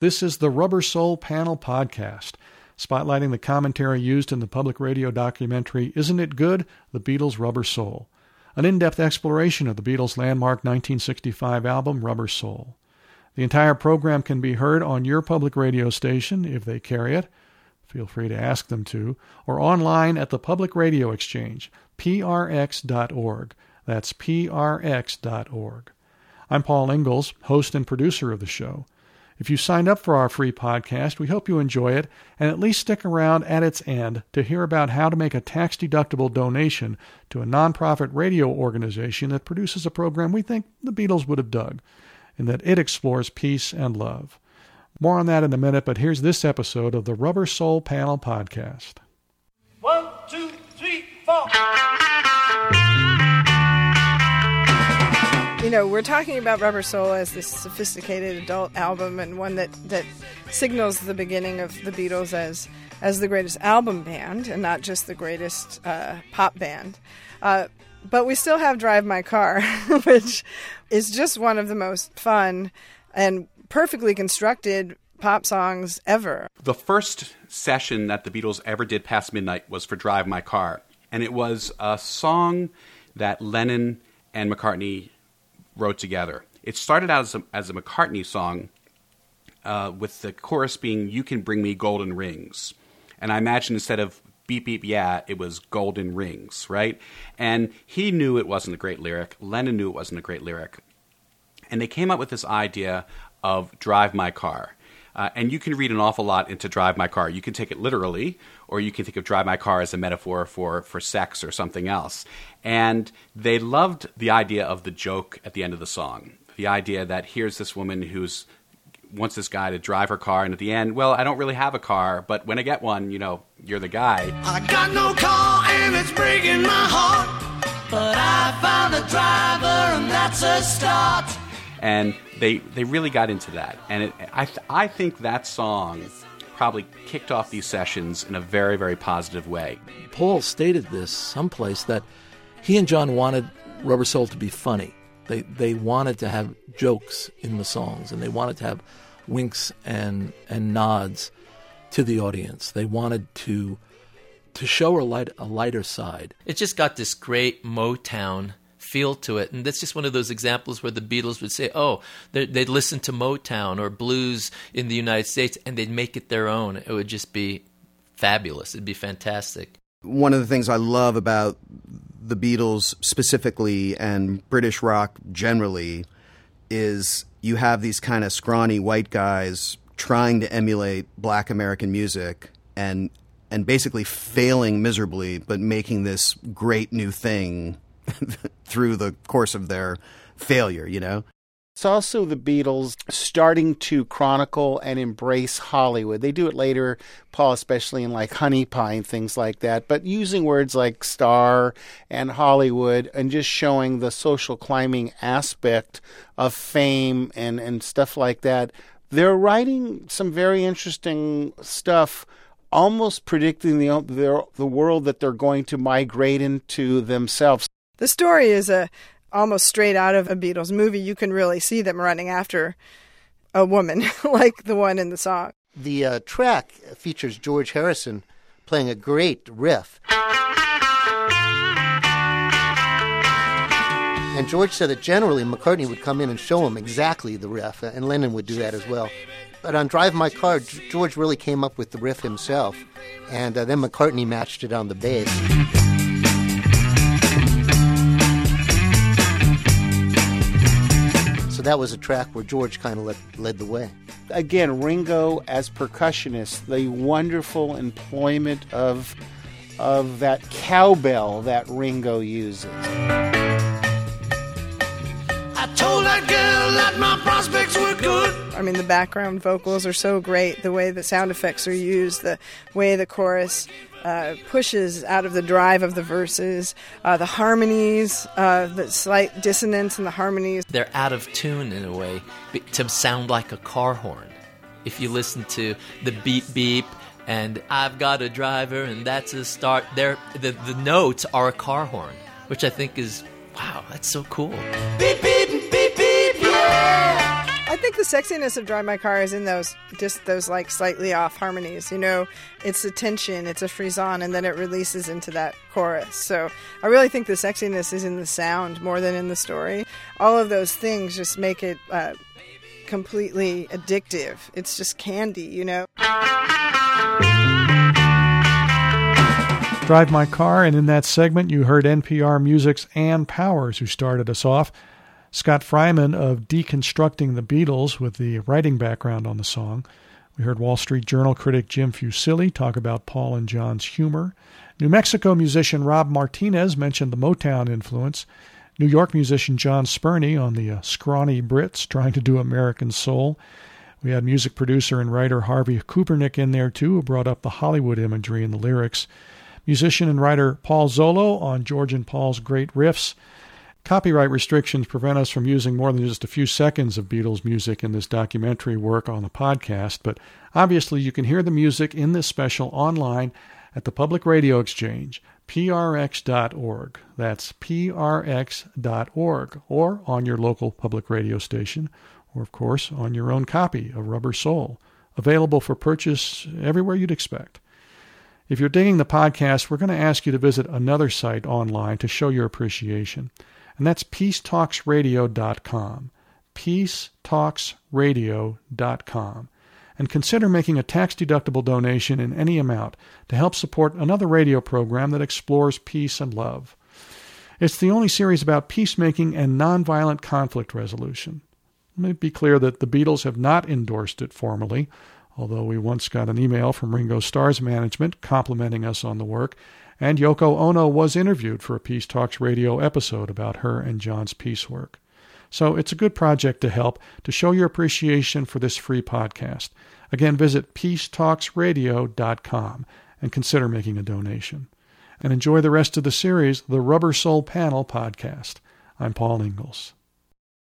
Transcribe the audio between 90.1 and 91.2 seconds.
the chorus being